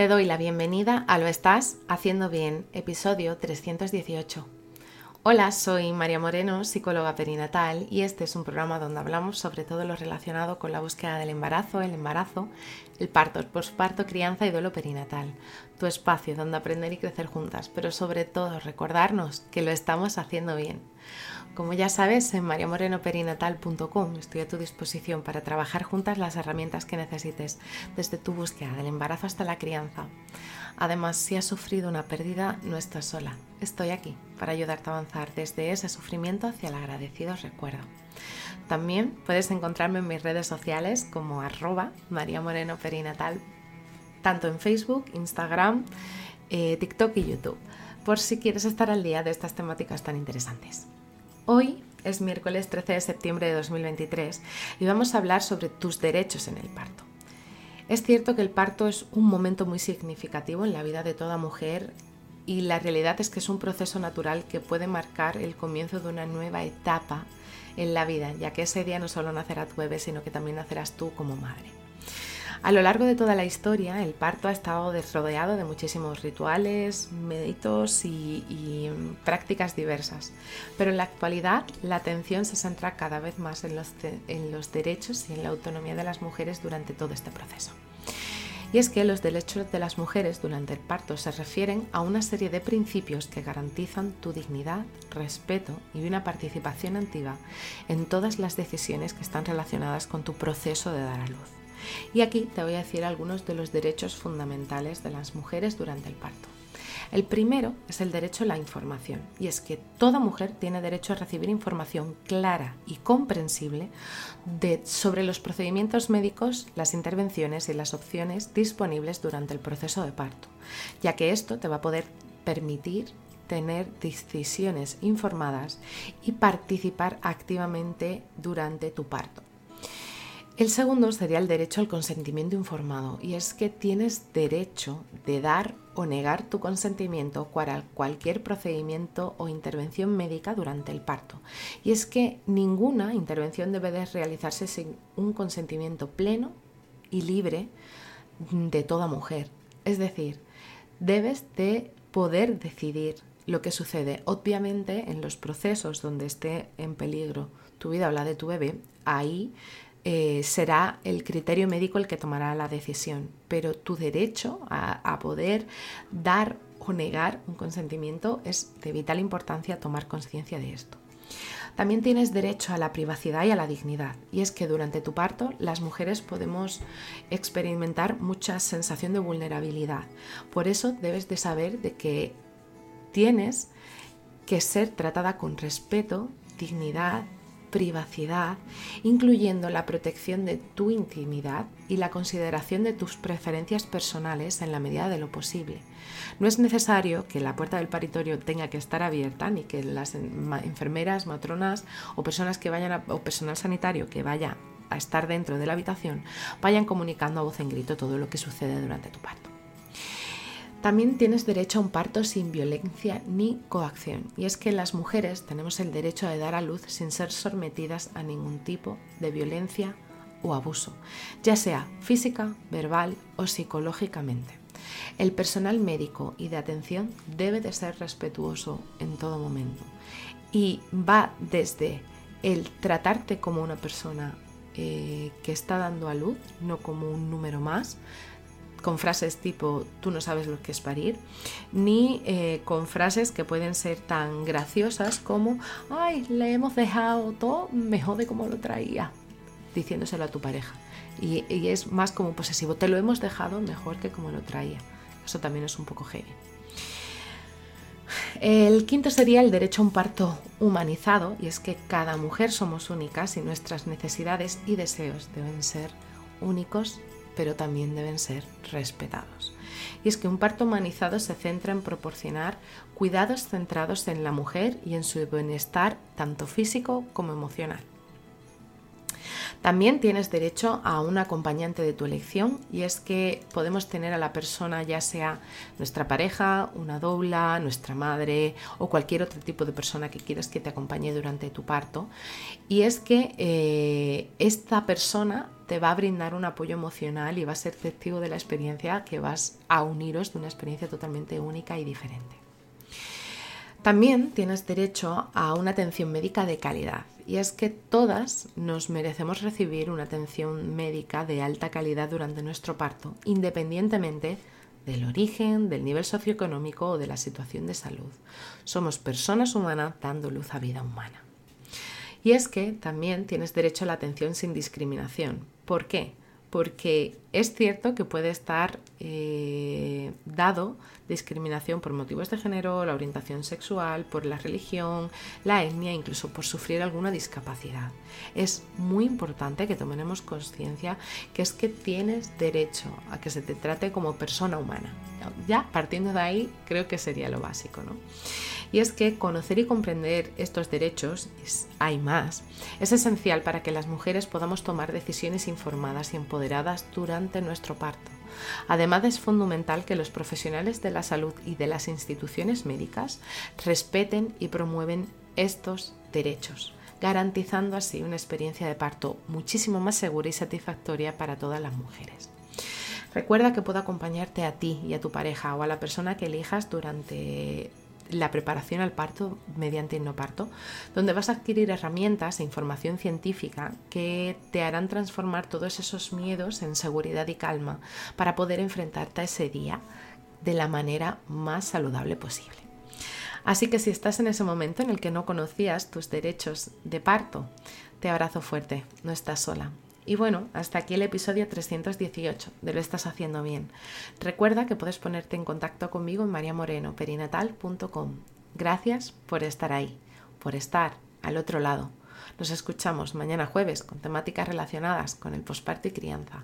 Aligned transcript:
Te 0.00 0.08
doy 0.08 0.24
la 0.24 0.38
bienvenida 0.38 1.04
a 1.08 1.18
Lo 1.18 1.26
Estás 1.26 1.76
Haciendo 1.86 2.30
Bien, 2.30 2.64
episodio 2.72 3.36
318. 3.36 4.59
Hola, 5.22 5.52
soy 5.52 5.92
María 5.92 6.18
Moreno, 6.18 6.64
psicóloga 6.64 7.14
perinatal, 7.14 7.86
y 7.90 8.00
este 8.00 8.24
es 8.24 8.36
un 8.36 8.44
programa 8.44 8.78
donde 8.78 9.00
hablamos 9.00 9.38
sobre 9.38 9.64
todo 9.64 9.84
lo 9.84 9.94
relacionado 9.94 10.58
con 10.58 10.72
la 10.72 10.80
búsqueda 10.80 11.18
del 11.18 11.28
embarazo, 11.28 11.82
el 11.82 11.92
embarazo, 11.92 12.48
el 12.98 13.10
parto, 13.10 13.38
el 13.38 13.44
posparto, 13.44 14.06
crianza 14.06 14.46
y 14.46 14.50
duelo 14.50 14.72
perinatal. 14.72 15.34
Tu 15.78 15.84
espacio 15.84 16.34
donde 16.34 16.56
aprender 16.56 16.94
y 16.94 16.96
crecer 16.96 17.26
juntas, 17.26 17.68
pero 17.68 17.92
sobre 17.92 18.24
todo 18.24 18.60
recordarnos 18.60 19.40
que 19.50 19.60
lo 19.60 19.70
estamos 19.70 20.16
haciendo 20.16 20.56
bien. 20.56 20.80
Como 21.54 21.74
ya 21.74 21.90
sabes, 21.90 22.32
en 22.32 22.44
mariamorenoperinatal.com 22.44 24.16
estoy 24.16 24.40
a 24.40 24.48
tu 24.48 24.56
disposición 24.56 25.20
para 25.20 25.42
trabajar 25.42 25.82
juntas 25.82 26.16
las 26.16 26.36
herramientas 26.36 26.86
que 26.86 26.96
necesites, 26.96 27.58
desde 27.94 28.16
tu 28.16 28.32
búsqueda 28.32 28.72
del 28.72 28.86
embarazo 28.86 29.26
hasta 29.26 29.44
la 29.44 29.58
crianza. 29.58 30.06
Además, 30.78 31.18
si 31.18 31.36
has 31.36 31.44
sufrido 31.44 31.90
una 31.90 32.04
pérdida, 32.04 32.58
no 32.62 32.78
estás 32.78 33.04
sola. 33.04 33.36
Estoy 33.60 33.90
aquí 33.90 34.16
para 34.38 34.52
ayudarte 34.52 34.88
a 34.88 34.94
avanzar 34.94 35.34
desde 35.34 35.70
ese 35.70 35.88
sufrimiento 35.90 36.46
hacia 36.46 36.70
el 36.70 36.74
agradecido 36.74 37.36
recuerdo. 37.36 37.84
También 38.68 39.10
puedes 39.26 39.50
encontrarme 39.50 39.98
en 39.98 40.08
mis 40.08 40.22
redes 40.22 40.46
sociales 40.46 41.06
como 41.10 41.42
arroba 41.42 41.92
mariamorenoperinatal, 42.08 43.38
tanto 44.22 44.48
en 44.48 44.60
Facebook, 44.60 45.04
Instagram, 45.12 45.84
eh, 46.48 46.78
TikTok 46.78 47.16
y 47.16 47.26
YouTube, 47.26 47.58
por 48.04 48.18
si 48.18 48.38
quieres 48.38 48.64
estar 48.64 48.90
al 48.90 49.02
día 49.02 49.22
de 49.22 49.30
estas 49.30 49.54
temáticas 49.54 50.02
tan 50.02 50.16
interesantes. 50.16 50.86
Hoy 51.44 51.84
es 52.04 52.22
miércoles 52.22 52.70
13 52.70 52.94
de 52.94 53.00
septiembre 53.02 53.48
de 53.48 53.54
2023 53.54 54.40
y 54.78 54.86
vamos 54.86 55.14
a 55.14 55.18
hablar 55.18 55.42
sobre 55.42 55.68
tus 55.68 56.00
derechos 56.00 56.48
en 56.48 56.56
el 56.56 56.68
parto. 56.68 57.04
Es 57.88 58.02
cierto 58.04 58.36
que 58.36 58.42
el 58.42 58.50
parto 58.50 58.88
es 58.88 59.04
un 59.12 59.24
momento 59.24 59.66
muy 59.66 59.80
significativo 59.80 60.64
en 60.64 60.72
la 60.72 60.82
vida 60.82 61.02
de 61.02 61.12
toda 61.12 61.36
mujer 61.36 61.92
y 62.50 62.62
la 62.62 62.80
realidad 62.80 63.20
es 63.20 63.30
que 63.30 63.38
es 63.38 63.48
un 63.48 63.60
proceso 63.60 64.00
natural 64.00 64.42
que 64.42 64.58
puede 64.58 64.88
marcar 64.88 65.36
el 65.36 65.54
comienzo 65.54 66.00
de 66.00 66.08
una 66.08 66.26
nueva 66.26 66.64
etapa 66.64 67.22
en 67.76 67.94
la 67.94 68.04
vida, 68.04 68.32
ya 68.40 68.52
que 68.52 68.62
ese 68.62 68.82
día 68.82 68.98
no 68.98 69.06
solo 69.06 69.30
nacerá 69.30 69.66
tu 69.66 69.76
bebé, 69.76 70.00
sino 70.00 70.24
que 70.24 70.32
también 70.32 70.56
nacerás 70.56 70.90
tú 70.90 71.12
como 71.14 71.36
madre. 71.36 71.70
A 72.64 72.72
lo 72.72 72.82
largo 72.82 73.04
de 73.04 73.14
toda 73.14 73.36
la 73.36 73.44
historia, 73.44 74.02
el 74.02 74.14
parto 74.14 74.48
ha 74.48 74.52
estado 74.52 74.92
rodeado 75.14 75.56
de 75.56 75.64
muchísimos 75.64 76.22
rituales, 76.22 77.12
meditos 77.12 78.04
y, 78.04 78.90
prácticas 79.24 79.76
diversas, 79.76 80.32
pero 80.76 80.90
en 80.90 80.96
la 80.96 81.04
actualidad 81.04 81.66
la 81.84 81.94
atención 81.94 82.44
se 82.44 82.56
centra 82.56 82.96
cada 82.96 83.20
vez 83.20 83.38
más 83.38 83.62
en 83.62 83.76
los 83.76 84.72
derechos 84.72 85.30
y 85.30 85.34
en 85.34 85.44
la 85.44 85.50
autonomía 85.50 85.94
de 85.94 86.02
las 86.02 86.20
mujeres 86.20 86.64
durante 86.64 86.94
todo 86.94 87.14
este 87.14 87.30
proceso. 87.30 87.70
Y 88.72 88.78
es 88.78 88.88
que 88.88 89.04
los 89.04 89.20
derechos 89.20 89.72
de 89.72 89.78
las 89.80 89.98
mujeres 89.98 90.40
durante 90.40 90.74
el 90.74 90.78
parto 90.78 91.16
se 91.16 91.32
refieren 91.32 91.88
a 91.92 92.00
una 92.00 92.22
serie 92.22 92.50
de 92.50 92.60
principios 92.60 93.26
que 93.26 93.42
garantizan 93.42 94.12
tu 94.20 94.32
dignidad, 94.32 94.84
respeto 95.10 95.72
y 95.92 96.06
una 96.06 96.22
participación 96.22 96.96
activa 96.96 97.36
en 97.88 98.06
todas 98.06 98.38
las 98.38 98.56
decisiones 98.56 99.12
que 99.12 99.22
están 99.22 99.44
relacionadas 99.44 100.06
con 100.06 100.22
tu 100.22 100.34
proceso 100.34 100.92
de 100.92 101.02
dar 101.02 101.18
a 101.18 101.26
luz. 101.26 101.48
Y 102.14 102.20
aquí 102.20 102.48
te 102.54 102.62
voy 102.62 102.74
a 102.74 102.78
decir 102.78 103.04
algunos 103.04 103.44
de 103.44 103.54
los 103.54 103.72
derechos 103.72 104.14
fundamentales 104.14 105.02
de 105.02 105.10
las 105.10 105.34
mujeres 105.34 105.76
durante 105.76 106.08
el 106.08 106.14
parto. 106.14 106.59
El 107.12 107.24
primero 107.24 107.74
es 107.88 108.00
el 108.00 108.12
derecho 108.12 108.44
a 108.44 108.46
la 108.46 108.58
información, 108.58 109.20
y 109.38 109.46
es 109.46 109.60
que 109.60 109.78
toda 109.98 110.18
mujer 110.18 110.52
tiene 110.52 110.80
derecho 110.80 111.12
a 111.12 111.16
recibir 111.16 111.48
información 111.48 112.16
clara 112.26 112.76
y 112.86 112.96
comprensible 112.96 113.88
sobre 114.84 115.22
los 115.22 115.40
procedimientos 115.40 116.10
médicos, 116.10 116.66
las 116.76 116.94
intervenciones 116.94 117.68
y 117.68 117.74
las 117.74 117.94
opciones 117.94 118.54
disponibles 118.54 119.22
durante 119.22 119.54
el 119.54 119.60
proceso 119.60 120.04
de 120.04 120.12
parto, 120.12 120.48
ya 121.02 121.14
que 121.14 121.30
esto 121.30 121.58
te 121.58 121.68
va 121.68 121.76
a 121.76 121.82
poder 121.82 122.04
permitir 122.44 123.12
tener 123.46 123.92
decisiones 123.98 124.96
informadas 125.00 125.78
y 126.22 126.32
participar 126.32 127.18
activamente 127.20 128.22
durante 128.36 128.90
tu 128.90 129.04
parto. 129.04 129.42
El 130.60 130.68
segundo 130.68 131.10
sería 131.10 131.38
el 131.38 131.48
derecho 131.48 131.80
al 131.80 131.88
consentimiento 131.88 132.54
informado 132.54 133.18
y 133.22 133.32
es 133.32 133.54
que 133.54 133.70
tienes 133.70 134.30
derecho 134.34 135.02
de 135.24 135.40
dar 135.40 135.74
o 135.94 136.04
negar 136.04 136.42
tu 136.42 136.60
consentimiento 136.60 137.46
para 137.46 137.80
cualquier 137.94 138.42
procedimiento 138.42 139.34
o 139.38 139.48
intervención 139.48 140.14
médica 140.18 140.54
durante 140.54 140.92
el 140.92 141.00
parto. 141.00 141.40
Y 141.82 141.92
es 141.92 142.04
que 142.04 142.40
ninguna 142.46 143.14
intervención 143.14 143.72
debe 143.72 143.90
de 143.90 144.04
realizarse 144.04 144.66
sin 144.66 144.96
un 145.16 145.32
consentimiento 145.32 146.10
pleno 146.10 146.52
y 147.10 147.22
libre 147.22 147.68
de 148.50 148.82
toda 148.82 149.06
mujer. 149.06 149.48
Es 149.86 149.96
decir, 149.96 150.40
debes 150.98 151.42
de 151.56 151.90
poder 152.10 152.60
decidir 152.60 153.14
lo 153.46 153.62
que 153.62 153.70
sucede. 153.70 154.20
Obviamente 154.26 155.10
en 155.10 155.22
los 155.22 155.38
procesos 155.38 156.02
donde 156.02 156.26
esté 156.26 156.68
en 156.76 156.96
peligro 156.96 157.48
tu 157.78 157.88
vida 157.88 158.08
o 158.08 158.12
la 158.12 158.26
de 158.26 158.34
tu 158.34 158.48
bebé, 158.48 158.78
ahí 159.06 159.54
eh, 160.04 160.42
será 160.44 160.98
el 161.04 161.24
criterio 161.24 161.68
médico 161.68 161.98
el 161.98 162.06
que 162.06 162.16
tomará 162.16 162.54
la 162.54 162.68
decisión, 162.68 163.28
pero 163.48 163.74
tu 163.74 163.96
derecho 163.96 164.60
a, 164.70 165.18
poder 165.18 165.66
dar 166.10 166.56
o 166.78 166.92
negar 166.94 167.40
un 167.46 167.54
consentimiento 167.54 168.40
es 168.44 168.72
de 168.80 168.92
vital 168.92 169.20
importancia 169.20 169.78
tomar 169.78 170.08
conciencia 170.08 170.58
de 170.58 170.72
esto. 170.72 170.96
También 171.76 172.02
tienes 172.02 172.32
derecho 172.32 172.72
a 172.72 172.78
la 172.78 172.92
privacidad 172.92 173.44
y 173.44 173.50
a 173.50 173.56
la 173.56 173.66
dignidad. 173.66 174.16
Y 174.32 174.40
es 174.40 174.50
que 174.50 174.66
durante 174.66 175.00
tu 175.00 175.14
parto 175.14 175.52
las 175.58 175.80
mujeres 175.80 176.20
podemos 176.20 176.80
experimentar 177.30 178.18
mucha 178.18 178.58
sensación 178.58 179.12
de 179.12 179.18
vulnerabilidad. 179.18 180.04
Por 180.50 180.66
eso 180.66 180.92
debes 180.92 181.28
de 181.28 181.36
saber 181.36 181.80
de 181.80 181.92
que 181.92 182.32
tienes 183.12 183.68
que 184.46 184.60
ser 184.60 184.88
tratada 184.88 185.36
con 185.36 185.58
respeto, 185.58 186.28
dignidad 186.58 187.24
privacidad, 187.70 188.58
incluyendo 189.02 189.70
la 189.70 189.86
protección 189.86 190.44
de 190.44 190.56
tu 190.56 190.90
intimidad 190.90 191.66
y 191.88 191.96
la 191.96 192.10
consideración 192.10 192.84
de 192.84 192.92
tus 192.92 193.16
preferencias 193.16 193.84
personales 193.86 194.62
en 194.62 194.72
la 194.72 194.80
medida 194.80 195.08
de 195.08 195.18
lo 195.18 195.30
posible. 195.30 195.80
No 196.38 196.48
es 196.48 196.58
necesario 196.58 197.26
que 197.28 197.40
la 197.40 197.56
puerta 197.56 197.78
del 197.78 197.88
paritorio 197.88 198.38
tenga 198.38 198.68
que 198.68 198.78
estar 198.78 199.02
abierta 199.02 199.50
ni 199.50 199.62
que 199.62 199.82
las 199.82 200.14
enfermeras, 200.14 201.26
matronas 201.26 201.84
o 202.16 202.22
personas 202.22 202.58
que 202.58 202.70
vayan 202.70 203.02
o 203.08 203.20
personal 203.20 203.56
sanitario 203.56 204.08
que 204.08 204.22
vaya 204.22 204.56
a 204.90 204.96
estar 204.96 205.28
dentro 205.28 205.58
de 205.58 205.66
la 205.66 205.74
habitación 205.74 206.24
vayan 206.60 206.84
comunicando 206.84 207.40
a 207.40 207.44
voz 207.44 207.60
en 207.60 207.68
grito 207.68 207.96
todo 207.96 208.18
lo 208.18 208.28
que 208.28 208.38
sucede 208.38 208.80
durante 208.80 209.08
tu 209.08 209.20
parto. 209.20 209.59
También 210.82 211.18
tienes 211.18 211.44
derecho 211.44 211.78
a 211.78 211.82
un 211.82 211.90
parto 211.90 212.24
sin 212.24 212.52
violencia 212.52 213.22
ni 213.26 213.60
coacción. 213.68 214.24
Y 214.36 214.46
es 214.46 214.56
que 214.56 214.72
las 214.72 214.94
mujeres 214.94 215.44
tenemos 215.44 215.78
el 215.78 215.92
derecho 215.92 216.26
de 216.26 216.38
dar 216.38 216.54
a 216.54 216.62
luz 216.62 216.82
sin 216.86 217.10
ser 217.10 217.32
sometidas 217.32 218.10
a 218.14 218.22
ningún 218.22 218.60
tipo 218.60 218.96
de 219.20 219.30
violencia 219.30 219.94
o 220.42 220.54
abuso, 220.54 220.94
ya 221.42 221.54
sea 221.54 221.86
física, 222.00 222.54
verbal 222.70 223.14
o 223.36 223.46
psicológicamente. 223.46 224.54
El 225.18 225.32
personal 225.32 225.78
médico 225.78 226.34
y 226.38 226.48
de 226.48 226.56
atención 226.56 227.10
debe 227.36 227.60
de 227.60 227.74
ser 227.74 227.98
respetuoso 227.98 228.80
en 228.98 229.18
todo 229.18 229.38
momento 229.38 229.82
y 230.50 230.80
va 230.92 231.34
desde 231.38 232.00
el 232.42 232.70
tratarte 232.70 233.38
como 233.38 233.62
una 233.62 233.76
persona 233.76 234.34
eh, 234.76 235.30
que 235.42 235.52
está 235.52 235.76
dando 235.76 236.08
a 236.08 236.14
luz, 236.14 236.38
no 236.62 236.78
como 236.78 237.10
un 237.10 237.30
número 237.30 237.60
más, 237.60 237.98
con 238.80 238.98
frases 238.98 239.36
tipo 239.36 239.84
tú 240.00 240.10
no 240.10 240.20
sabes 240.20 240.46
lo 240.46 240.60
que 240.62 240.72
es 240.72 240.80
parir, 240.80 241.16
ni 241.72 242.22
eh, 242.24 242.60
con 242.64 242.86
frases 242.86 243.32
que 243.32 243.44
pueden 243.44 243.74
ser 243.74 243.98
tan 243.98 244.44
graciosas 244.44 245.18
como 245.18 245.58
ay, 245.90 246.24
le 246.28 246.52
hemos 246.52 246.74
dejado 246.74 247.32
todo 247.32 247.68
mejor 247.72 248.16
de 248.16 248.26
como 248.26 248.46
lo 248.46 248.56
traía, 248.56 249.12
diciéndoselo 249.74 250.24
a 250.24 250.28
tu 250.28 250.40
pareja. 250.40 250.74
Y, 251.20 251.44
y, 251.48 251.68
es 251.68 251.92
más 251.92 252.12
como 252.12 252.32
posesivo, 252.32 252.76
te 252.76 252.88
lo 252.88 252.96
hemos 252.96 253.20
dejado 253.20 253.60
mejor 253.60 253.98
que 253.98 254.10
como 254.10 254.30
lo 254.30 254.40
traía. 254.40 254.78
Eso 255.24 255.38
también 255.38 255.66
es 255.66 255.78
un 255.78 255.84
poco 255.84 256.04
heavy. 256.04 256.32
El 258.40 258.86
quinto 258.86 259.10
sería 259.10 259.42
el 259.42 259.50
derecho 259.50 259.82
a 259.82 259.84
un 259.84 259.90
parto 259.90 260.38
humanizado, 260.60 261.36
y 261.40 261.46
es 261.46 261.60
que 261.60 261.76
cada 261.88 262.16
mujer 262.16 262.52
somos 262.52 262.88
únicas 262.88 263.36
y 263.36 263.40
nuestras 263.40 263.86
necesidades 263.86 264.58
y 264.66 264.76
deseos 264.76 265.28
deben 265.34 265.62
ser 265.62 265.90
únicos 266.40 267.00
pero 267.40 267.54
también 267.56 267.94
deben 267.94 268.18
ser 268.18 268.44
respetados. 268.70 269.54
Y 270.04 270.10
es 270.10 270.18
que 270.18 270.28
un 270.28 270.36
parto 270.36 270.64
humanizado 270.64 271.18
se 271.18 271.32
centra 271.32 271.72
en 271.72 271.80
proporcionar 271.80 272.58
cuidados 272.92 273.48
centrados 273.48 274.08
en 274.08 274.24
la 274.24 274.30
mujer 274.30 274.76
y 274.84 274.92
en 274.92 275.04
su 275.04 275.26
bienestar 275.26 275.96
tanto 276.16 276.46
físico 276.46 277.02
como 277.14 277.32
emocional. 277.32 277.80
También 279.62 280.00
tienes 280.00 280.30
derecho 280.30 280.80
a 280.84 281.02
un 281.02 281.18
acompañante 281.18 281.82
de 281.82 281.92
tu 281.92 282.06
elección 282.06 282.60
y 282.72 282.82
es 282.82 282.98
que 282.98 283.44
podemos 283.52 283.90
tener 283.90 284.14
a 284.14 284.18
la 284.18 284.32
persona 284.32 284.82
ya 284.82 285.02
sea 285.02 285.40
nuestra 285.76 286.08
pareja, 286.08 286.70
una 286.74 286.98
doula, 286.98 287.58
nuestra 287.60 287.94
madre 287.94 288.54
o 288.78 288.88
cualquier 288.88 289.22
otro 289.22 289.38
tipo 289.40 289.66
de 289.66 289.72
persona 289.72 290.10
que 290.10 290.18
quieras 290.18 290.48
que 290.48 290.60
te 290.60 290.70
acompañe 290.70 291.12
durante 291.12 291.50
tu 291.50 291.62
parto. 291.64 292.08
Y 292.68 292.82
es 292.82 293.00
que 293.00 293.34
eh, 293.36 294.30
esta 294.38 294.86
persona 294.86 295.50
te 295.66 295.78
va 295.78 295.90
a 295.90 295.94
brindar 295.94 296.34
un 296.34 296.46
apoyo 296.46 296.72
emocional 296.72 297.36
y 297.36 297.44
va 297.44 297.52
a 297.52 297.56
ser 297.56 297.74
testigo 297.74 298.18
de 298.20 298.30
la 298.30 298.36
experiencia 298.36 299.04
que 299.04 299.20
vas 299.20 299.58
a 299.68 299.82
uniros 299.82 300.32
de 300.32 300.38
una 300.38 300.48
experiencia 300.48 300.88
totalmente 300.88 301.38
única 301.38 301.78
y 301.78 301.84
diferente. 301.84 302.34
También 303.82 304.30
tienes 304.30 304.66
derecho 304.66 305.28
a 305.34 305.54
una 305.54 305.72
atención 305.72 306.12
médica 306.12 306.46
de 306.46 306.58
calidad 306.58 307.04
y 307.30 307.36
es 307.36 307.52
que 307.52 307.70
todas 307.70 308.48
nos 308.56 308.90
merecemos 308.90 309.40
recibir 309.40 309.88
una 309.88 310.02
atención 310.02 310.74
médica 310.74 311.24
de 311.24 311.42
alta 311.42 311.70
calidad 311.70 312.08
durante 312.08 312.42
nuestro 312.42 312.76
parto, 312.76 313.14
independientemente 313.24 314.36
del 314.84 315.04
origen, 315.04 315.68
del 315.68 315.84
nivel 315.84 316.04
socioeconómico 316.04 316.88
o 316.88 316.98
de 316.98 317.06
la 317.06 317.16
situación 317.16 317.68
de 317.68 317.74
salud. 317.74 318.10
Somos 318.64 318.98
personas 318.98 319.54
humanas 319.54 319.94
dando 320.02 320.28
luz 320.32 320.52
a 320.54 320.58
vida 320.58 320.82
humana. 320.82 321.22
Y 322.24 322.32
es 322.32 322.48
que 322.48 322.72
también 322.72 323.28
tienes 323.28 323.54
derecho 323.54 323.84
a 323.84 323.86
la 323.86 323.92
atención 323.92 324.34
sin 324.34 324.52
discriminación. 324.52 325.46
¿Por 325.66 325.86
qué? 325.86 326.14
Porque 326.50 327.16
es 327.32 327.54
cierto 327.54 327.94
que 327.94 328.04
puede 328.04 328.30
estar 328.30 328.80
eh, 328.98 330.12
dado 330.26 330.76
discriminación 331.08 331.80
por 331.80 331.92
motivos 331.92 332.30
de 332.30 332.38
género, 332.38 332.84
la 332.84 332.94
orientación 332.94 333.44
sexual, 333.44 334.04
por 334.04 334.24
la 334.24 334.38
religión, 334.38 335.10
la 335.44 335.64
etnia, 335.64 335.92
incluso 335.92 336.28
por 336.28 336.44
sufrir 336.44 336.82
alguna 336.82 337.10
discapacidad. 337.10 337.90
Es 338.34 338.62
muy 338.78 339.04
importante 339.04 339.66
que 339.66 339.76
tomemos 339.76 340.22
conciencia 340.22 340.98
que 341.34 341.42
es 341.42 341.52
que 341.52 341.68
tienes 341.68 342.38
derecho 342.38 342.88
a 343.10 343.20
que 343.20 343.30
se 343.30 343.42
te 343.42 343.54
trate 343.54 343.92
como 343.92 344.16
persona 344.16 344.58
humana. 344.58 344.92
Ya 345.46 345.68
partiendo 345.72 346.12
de 346.12 346.20
ahí 346.20 346.52
creo 346.66 346.88
que 346.88 346.96
sería 346.96 347.28
lo 347.28 347.40
básico, 347.40 347.82
¿no? 347.82 347.96
Y 348.72 348.78
es 348.78 348.92
que 348.92 349.18
conocer 349.18 349.58
y 349.58 349.66
comprender 349.66 350.32
estos 350.36 350.70
derechos, 350.70 351.28
hay 351.78 351.98
más, 351.98 352.42
es 352.78 352.92
esencial 352.92 353.42
para 353.42 353.62
que 353.62 353.72
las 353.72 353.86
mujeres 353.86 354.26
podamos 354.26 354.62
tomar 354.62 354.92
decisiones 354.92 355.48
informadas 355.48 356.14
y 356.14 356.16
empoderadas 356.16 356.86
durante 356.94 357.42
nuestro 357.42 357.74
parto. 357.74 358.10
Además 358.68 359.04
es 359.04 359.18
fundamental 359.18 359.84
que 359.84 359.96
los 359.96 360.10
profesionales 360.10 360.82
de 360.82 360.90
la 360.90 361.02
salud 361.02 361.34
y 361.44 361.56
de 361.56 361.66
las 361.66 361.88
instituciones 361.88 362.64
médicas 362.66 363.20
respeten 363.64 364.34
y 364.38 364.48
promueven 364.48 365.08
estos 365.36 365.94
derechos, 366.12 366.72
garantizando 367.00 367.76
así 367.76 368.02
una 368.02 368.16
experiencia 368.16 368.66
de 368.66 368.74
parto 368.74 369.16
muchísimo 369.28 369.80
más 369.80 369.96
segura 369.96 370.28
y 370.28 370.32
satisfactoria 370.32 371.16
para 371.16 371.36
todas 371.36 371.60
las 371.60 371.72
mujeres. 371.72 372.30
Recuerda 373.12 373.52
que 373.52 373.62
puedo 373.62 373.80
acompañarte 373.80 374.44
a 374.44 374.52
ti 374.52 374.80
y 374.86 374.94
a 374.94 375.00
tu 375.00 375.10
pareja 375.10 375.56
o 375.56 375.62
a 375.62 375.66
la 375.66 375.80
persona 375.80 376.16
que 376.16 376.26
elijas 376.26 376.70
durante 376.70 377.70
la 378.10 378.30
preparación 378.30 378.80
al 378.80 378.92
parto 378.92 379.38
mediante 379.56 380.00
parto, 380.12 380.48
donde 380.94 381.12
vas 381.12 381.28
a 381.28 381.32
adquirir 381.32 381.70
herramientas 381.70 382.40
e 382.40 382.44
información 382.44 382.98
científica 382.98 383.72
que 383.88 384.36
te 384.50 384.62
harán 384.62 384.88
transformar 384.88 385.46
todos 385.46 385.78
esos 385.78 386.12
miedos 386.12 386.62
en 386.62 386.76
seguridad 386.76 387.28
y 387.28 387.34
calma 387.34 387.80
para 388.16 388.34
poder 388.34 388.60
enfrentarte 388.60 389.20
a 389.20 389.24
ese 389.24 389.48
día 389.48 389.80
de 390.42 390.54
la 390.54 390.68
manera 390.68 391.18
más 391.28 391.64
saludable 391.64 392.16
posible. 392.16 392.56
Así 393.44 393.68
que 393.68 393.78
si 393.78 393.90
estás 393.90 394.20
en 394.20 394.26
ese 394.26 394.44
momento 394.44 394.82
en 394.82 394.90
el 394.90 395.00
que 395.00 395.10
no 395.10 395.24
conocías 395.24 395.90
tus 395.90 396.10
derechos 396.10 396.70
de 396.84 397.00
parto, 397.00 397.48
te 398.00 398.10
abrazo 398.10 398.40
fuerte, 398.40 398.84
no 399.02 399.12
estás 399.12 399.40
sola. 399.40 399.70
Y 400.10 400.16
bueno, 400.16 400.48
hasta 400.54 400.78
aquí 400.78 400.94
el 400.94 401.02
episodio 401.02 401.46
318 401.46 402.50
de 402.62 402.72
Lo 402.72 402.80
estás 402.80 403.06
haciendo 403.06 403.44
bien. 403.44 403.70
Recuerda 404.18 404.66
que 404.66 404.74
puedes 404.74 404.98
ponerte 404.98 405.36
en 405.36 405.44
contacto 405.44 405.88
conmigo 405.88 406.24
en 406.24 406.30
mariamorenoperinatal.com. 406.30 408.16
Gracias 408.56 409.12
por 409.12 409.44
estar 409.44 409.72
ahí, 409.72 409.96
por 410.40 410.56
estar 410.56 410.94
al 411.22 411.36
otro 411.36 411.60
lado. 411.60 411.90
Nos 412.40 412.50
escuchamos 412.50 413.14
mañana 413.14 413.46
jueves 413.46 413.84
con 413.84 414.00
temáticas 414.00 414.48
relacionadas 414.48 415.14
con 415.14 415.32
el 415.32 415.42
posparto 415.42 415.86
y 415.86 415.92
crianza. 415.92 416.42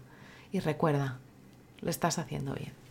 Y 0.52 0.60
recuerda, 0.60 1.18
lo 1.80 1.90
estás 1.90 2.20
haciendo 2.20 2.54
bien. 2.54 2.85